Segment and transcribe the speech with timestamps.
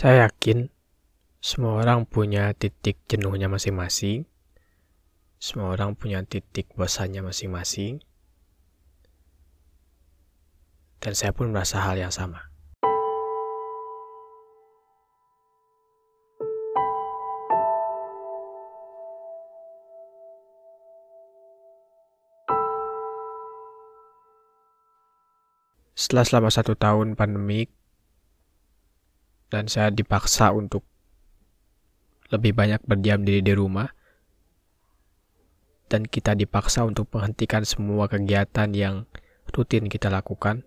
[0.00, 0.72] Saya yakin
[1.44, 4.24] semua orang punya titik jenuhnya masing-masing.
[5.36, 8.00] Semua orang punya titik bosannya masing-masing.
[11.04, 12.48] Dan saya pun merasa hal yang sama.
[25.92, 27.68] Setelah selama satu tahun pandemik,
[29.50, 30.86] dan saya dipaksa untuk
[32.30, 33.90] lebih banyak berdiam diri di rumah,
[35.90, 39.10] dan kita dipaksa untuk menghentikan semua kegiatan yang
[39.50, 40.62] rutin kita lakukan,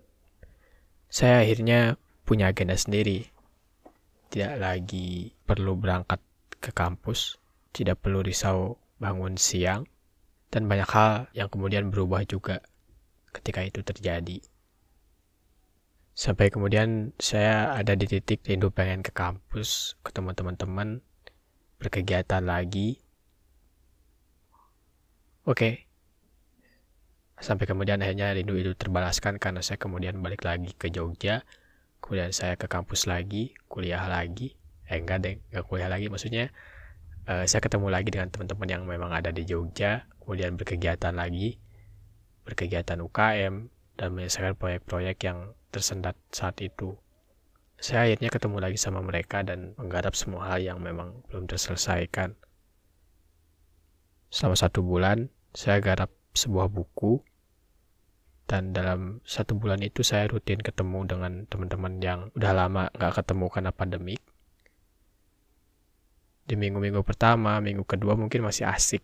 [1.08, 1.96] saya akhirnya
[2.28, 3.32] punya agenda sendiri.
[4.28, 6.20] Tidak lagi perlu berangkat
[6.60, 7.40] ke kampus,
[7.72, 9.88] tidak perlu risau bangun siang,
[10.52, 12.60] dan banyak hal yang kemudian berubah juga
[13.32, 14.44] ketika itu terjadi.
[16.14, 21.02] Sampai kemudian saya ada di titik rindu pengen ke kampus, ketemu teman-teman,
[21.82, 23.02] berkegiatan lagi.
[25.42, 25.58] Oke.
[25.58, 25.74] Okay.
[27.42, 31.42] Sampai kemudian akhirnya rindu itu terbalaskan karena saya kemudian balik lagi ke Jogja.
[31.98, 34.54] Kemudian saya ke kampus lagi, kuliah lagi.
[34.86, 36.06] Eh enggak deh, enggak kuliah lagi.
[36.06, 36.54] Maksudnya
[37.26, 40.06] uh, saya ketemu lagi dengan teman-teman yang memang ada di Jogja.
[40.22, 41.58] Kemudian berkegiatan lagi,
[42.46, 46.98] berkegiatan UKM, dan menyelesaikan proyek-proyek yang tersendat saat itu.
[47.78, 52.38] Saya akhirnya ketemu lagi sama mereka dan menggarap semua hal yang memang belum terselesaikan.
[54.30, 57.22] Selama satu bulan, saya garap sebuah buku,
[58.44, 63.46] dan dalam satu bulan itu saya rutin ketemu dengan teman-teman yang udah lama nggak ketemu
[63.48, 64.20] karena pandemik.
[66.44, 69.00] Di minggu-minggu pertama, minggu kedua mungkin masih asik.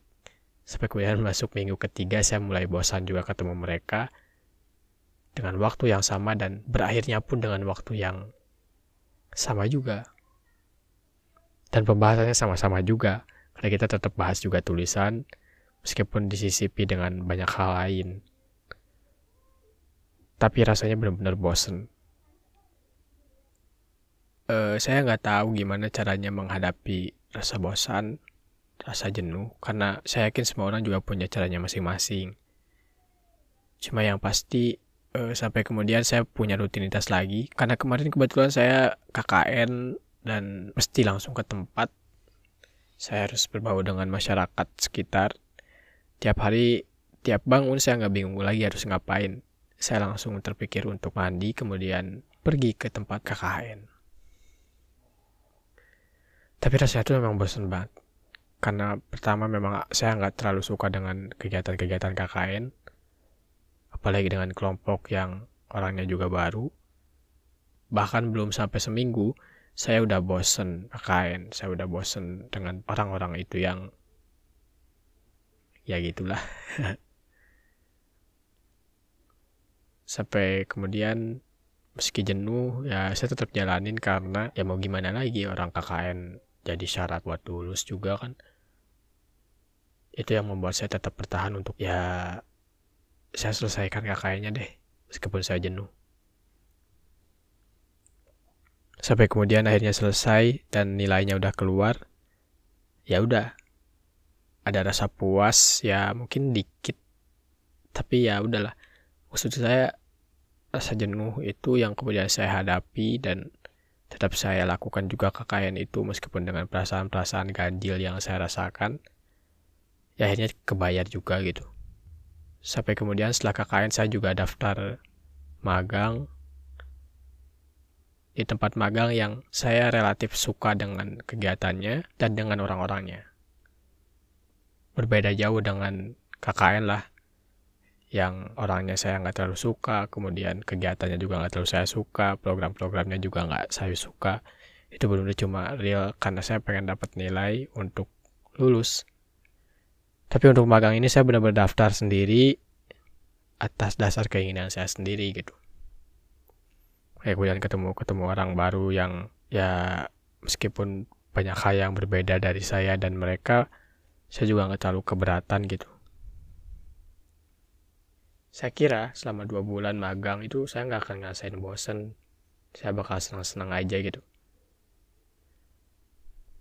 [0.69, 4.13] Sampai kemudian masuk minggu ketiga, saya mulai bosan juga ketemu mereka
[5.35, 8.35] dengan waktu yang sama dan berakhirnya pun dengan waktu yang
[9.35, 10.11] sama juga.
[11.71, 13.23] Dan pembahasannya sama-sama juga,
[13.55, 15.23] karena kita tetap bahas juga tulisan,
[15.87, 18.09] meskipun disisipi dengan banyak hal lain.
[20.41, 21.87] Tapi rasanya benar-benar bosen.
[24.51, 28.19] Uh, saya nggak tahu gimana caranya menghadapi rasa bosan,
[28.83, 32.35] rasa jenuh, karena saya yakin semua orang juga punya caranya masing-masing.
[33.79, 34.83] Cuma yang pasti
[35.17, 37.51] uh, sampai kemudian saya punya rutinitas lagi.
[37.53, 41.91] Karena kemarin kebetulan saya KKN dan mesti langsung ke tempat.
[43.01, 45.33] Saya harus berbau dengan masyarakat sekitar.
[46.21, 46.85] Tiap hari
[47.25, 49.41] tiap bangun saya nggak bingung lagi harus ngapain.
[49.81, 54.01] Saya langsung terpikir untuk mandi kemudian pergi ke tempat KKN
[56.61, 57.91] tapi rasanya itu memang bosan banget.
[58.61, 62.65] Karena pertama memang saya nggak terlalu suka dengan kegiatan-kegiatan KKN
[64.01, 66.73] apalagi dengan kelompok yang orangnya juga baru.
[67.93, 69.37] Bahkan belum sampai seminggu,
[69.77, 73.93] saya udah bosen pakaian, saya udah bosen dengan orang-orang itu yang
[75.85, 76.41] ya gitulah.
[80.11, 81.39] sampai kemudian
[81.95, 87.23] meski jenuh ya saya tetap jalanin karena ya mau gimana lagi orang KKN jadi syarat
[87.23, 88.35] buat lulus juga kan
[90.11, 92.43] itu yang membuat saya tetap bertahan untuk ya
[93.35, 94.71] saya selesaikan kakaknya deh
[95.11, 95.87] meskipun saya jenuh.
[99.01, 101.97] Sampai kemudian akhirnya selesai dan nilainya udah keluar
[103.09, 103.57] ya udah.
[104.61, 106.95] Ada rasa puas ya mungkin dikit
[107.97, 108.77] tapi ya udahlah.
[109.33, 109.97] Maksud saya
[110.71, 113.51] rasa jenuh itu yang kemudian saya hadapi dan
[114.11, 118.99] tetap saya lakukan juga KKN itu meskipun dengan perasaan-perasaan ganjil yang saya rasakan
[120.19, 121.65] ya akhirnya kebayar juga gitu
[122.61, 125.01] sampai kemudian setelah KKN saya juga daftar
[125.65, 126.29] magang
[128.31, 133.27] di tempat magang yang saya relatif suka dengan kegiatannya dan dengan orang-orangnya.
[134.97, 137.03] Berbeda jauh dengan KKN lah,
[138.11, 143.47] yang orangnya saya nggak terlalu suka, kemudian kegiatannya juga nggak terlalu saya suka, program-programnya juga
[143.47, 144.43] nggak saya suka.
[144.91, 148.11] Itu benar-benar cuma real karena saya pengen dapat nilai untuk
[148.59, 149.07] lulus.
[150.31, 152.55] Tapi untuk magang ini saya benar-benar daftar sendiri
[153.59, 155.53] atas dasar keinginan saya sendiri gitu.
[157.19, 159.13] Kayak kemudian ketemu ketemu orang baru yang
[159.51, 160.07] ya
[160.41, 163.69] meskipun banyak hal yang berbeda dari saya dan mereka,
[164.31, 165.91] saya juga nggak terlalu keberatan gitu.
[168.51, 172.19] Saya kira selama dua bulan magang itu saya nggak akan ngerasain bosen.
[172.71, 174.23] Saya bakal senang-senang aja gitu.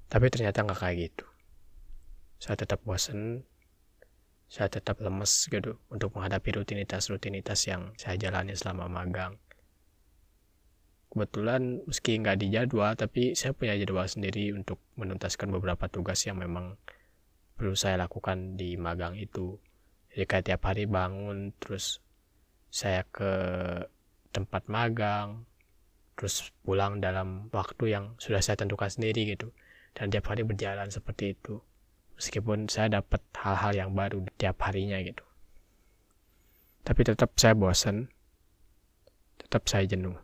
[0.10, 1.26] Tapi ternyata nggak kayak gitu.
[2.42, 3.46] Saya tetap bosen,
[4.50, 9.38] saya tetap lemes gitu untuk menghadapi rutinitas-rutinitas yang saya jalani selama magang.
[11.10, 16.38] kebetulan meski nggak di jadwal tapi saya punya jadwal sendiri untuk menuntaskan beberapa tugas yang
[16.38, 16.78] memang
[17.58, 19.58] perlu saya lakukan di magang itu.
[20.14, 22.02] Jadi kayak tiap hari bangun terus
[22.70, 23.32] saya ke
[24.30, 25.50] tempat magang
[26.14, 29.50] terus pulang dalam waktu yang sudah saya tentukan sendiri gitu.
[29.98, 31.58] Dan tiap hari berjalan seperti itu
[32.20, 35.24] meskipun saya dapat hal-hal yang baru tiap harinya gitu.
[36.84, 38.12] Tapi tetap saya bosan
[39.40, 40.20] tetap saya jenuh.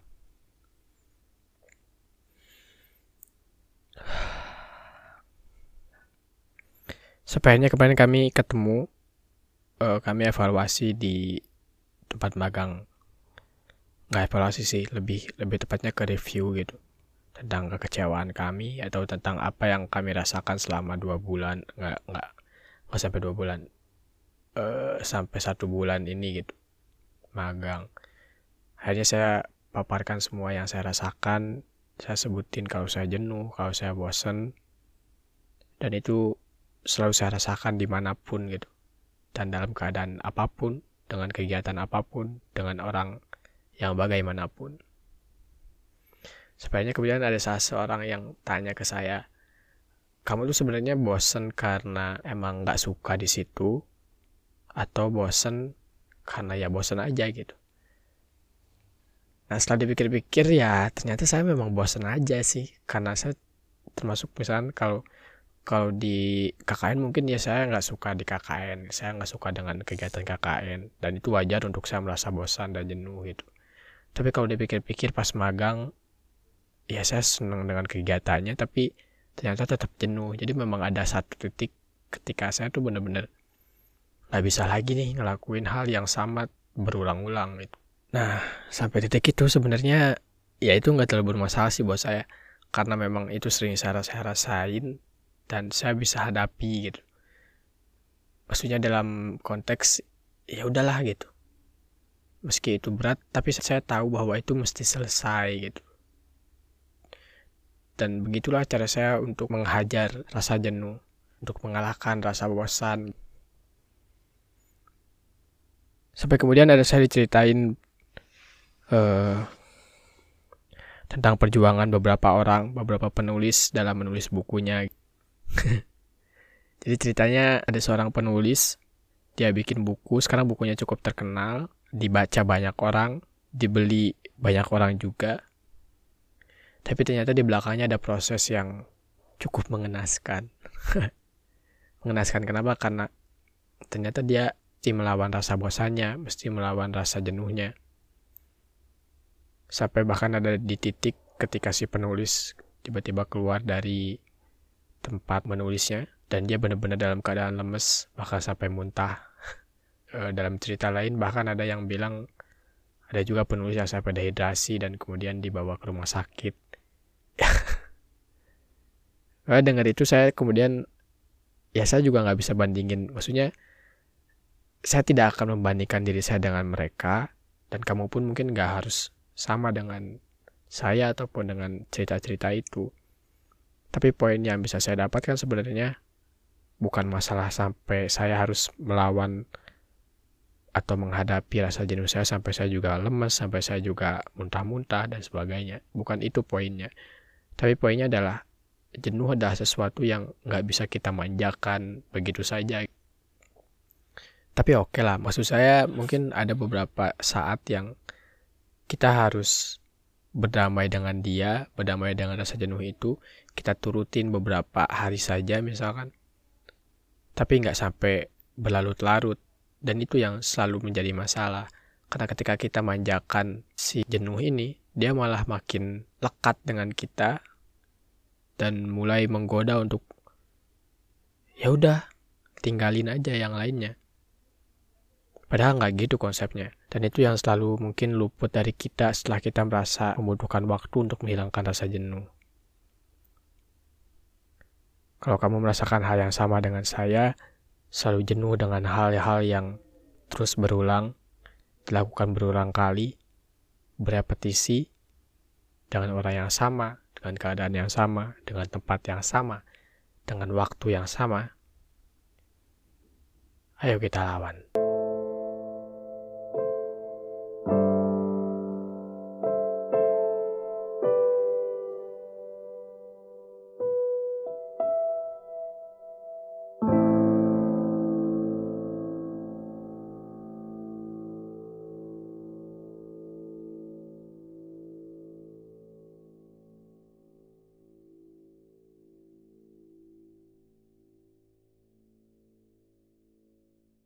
[7.26, 8.92] Sebenarnya kemarin kami ketemu,
[9.80, 11.40] uh, kami evaluasi di
[12.12, 12.86] tempat magang.
[14.12, 16.76] Nggak evaluasi sih, lebih lebih tepatnya ke review gitu
[17.36, 22.30] tentang kekecewaan kami atau tentang apa yang kami rasakan selama dua bulan nggak nggak
[22.88, 23.60] nggak sampai dua bulan
[24.56, 26.56] uh, sampai satu bulan ini gitu
[27.36, 27.92] magang.
[28.80, 29.32] Akhirnya saya
[29.76, 31.68] paparkan semua yang saya rasakan
[32.00, 34.56] saya sebutin kalau saya jenuh kalau saya bosen
[35.80, 36.36] dan itu
[36.84, 38.68] selalu saya rasakan di mana pun gitu
[39.36, 43.20] dan dalam keadaan apa pun dengan kegiatan apa pun dengan orang
[43.76, 44.80] yang bagaimanapun
[46.56, 49.28] sebenarnya kemudian ada salah seorang yang tanya ke saya
[50.26, 53.86] kamu tuh sebenarnya bosen karena emang nggak suka di situ?
[54.74, 55.78] Atau bosen
[56.26, 57.54] karena ya bosen aja gitu?
[59.46, 62.74] Nah setelah dipikir-pikir ya ternyata saya memang bosen aja sih.
[62.90, 63.38] Karena saya
[63.94, 65.06] termasuk misalnya kalau
[65.62, 70.26] kalau di KKN mungkin ya saya nggak suka di KKN saya nggak suka dengan kegiatan
[70.26, 73.46] KKN dan itu wajar untuk saya merasa bosan dan jenuh gitu.
[74.18, 75.94] Tapi kalau dipikir-pikir pas magang
[76.86, 78.94] ya saya senang dengan kegiatannya tapi
[79.36, 80.34] ternyata tetap jenuh.
[80.38, 81.74] Jadi memang ada satu titik
[82.14, 83.28] ketika saya tuh bener-bener
[84.32, 86.48] nggak bisa lagi nih ngelakuin hal yang sama
[86.78, 87.78] berulang-ulang gitu.
[88.16, 90.18] Nah sampai titik itu sebenarnya
[90.62, 92.26] ya itu nggak terlalu bermasalah sih buat saya
[92.72, 95.00] karena memang itu sering saya, saya rasain
[95.48, 97.02] dan saya bisa hadapi gitu.
[98.46, 100.06] Maksudnya dalam konteks
[100.46, 101.28] ya udahlah gitu.
[102.46, 105.85] Meski itu berat tapi saya tahu bahwa itu mesti selesai gitu
[107.96, 111.00] dan begitulah cara saya untuk menghajar rasa jenuh
[111.40, 113.16] untuk mengalahkan rasa bosan
[116.16, 117.76] sampai kemudian ada saya diceritain
[118.92, 119.44] uh,
[121.08, 124.88] tentang perjuangan beberapa orang beberapa penulis dalam menulis bukunya
[126.86, 128.78] Jadi ceritanya ada seorang penulis,
[129.34, 135.42] dia bikin buku, sekarang bukunya cukup terkenal, dibaca banyak orang, dibeli banyak orang juga.
[136.86, 138.86] Tapi ternyata di belakangnya ada proses yang
[139.42, 140.54] cukup mengenaskan.
[142.06, 142.78] mengenaskan kenapa?
[142.78, 143.10] Karena
[143.90, 144.54] ternyata dia
[144.86, 147.74] mesti melawan rasa bosannya, mesti melawan rasa jenuhnya.
[149.66, 152.54] Sampai bahkan ada di titik ketika si penulis
[152.86, 154.22] tiba-tiba keluar dari
[155.02, 159.26] tempat menulisnya dan dia benar-benar dalam keadaan lemes bahkan sampai muntah
[160.14, 162.30] e, dalam cerita lain bahkan ada yang bilang
[163.10, 166.54] ada juga penulis yang sampai dehidrasi dan kemudian dibawa ke rumah sakit
[169.48, 170.88] nah, dengar itu saya kemudian
[171.76, 173.52] ya saya juga nggak bisa bandingin maksudnya
[174.86, 177.34] saya tidak akan membandingkan diri saya dengan mereka
[177.74, 180.22] dan kamu pun mungkin nggak harus sama dengan
[180.72, 182.92] saya ataupun dengan cerita-cerita itu
[183.92, 186.00] tapi poin yang bisa saya dapatkan sebenarnya
[186.80, 189.48] bukan masalah sampai saya harus melawan
[190.76, 195.80] atau menghadapi rasa jenuh saya sampai saya juga lemes, sampai saya juga muntah-muntah dan sebagainya.
[195.96, 196.92] Bukan itu poinnya.
[197.56, 198.44] Tapi poinnya adalah
[198.96, 202.84] jenuh adalah sesuatu yang nggak bisa kita manjakan begitu saja.
[204.56, 208.00] Tapi oke okay lah, maksud saya mungkin ada beberapa saat yang
[208.88, 209.84] kita harus
[210.36, 213.20] berdamai dengan dia, berdamai dengan rasa jenuh itu,
[213.56, 216.12] kita turutin beberapa hari saja misalkan.
[217.36, 219.40] Tapi nggak sampai berlarut-larut.
[219.86, 221.70] Dan itu yang selalu menjadi masalah.
[222.10, 227.44] Karena ketika kita manjakan si jenuh ini, dia malah makin lekat dengan kita
[228.56, 230.02] dan mulai menggoda untuk
[231.60, 232.08] ya udah
[232.64, 234.00] tinggalin aja yang lainnya.
[235.46, 236.74] Padahal nggak gitu konsepnya.
[236.90, 241.64] Dan itu yang selalu mungkin luput dari kita setelah kita merasa membutuhkan waktu untuk menghilangkan
[241.68, 242.24] rasa jenuh.
[245.20, 247.36] Kalau kamu merasakan hal yang sama dengan saya,
[247.92, 249.66] selalu jenuh dengan hal-hal yang
[250.32, 251.14] terus berulang,
[251.84, 253.20] dilakukan berulang kali,
[253.96, 254.90] berepetisi,
[255.88, 259.62] dengan orang yang sama, dengan keadaan yang sama, dengan tempat yang sama,
[260.26, 261.54] dengan waktu yang sama,
[263.86, 264.65] ayo kita lawan.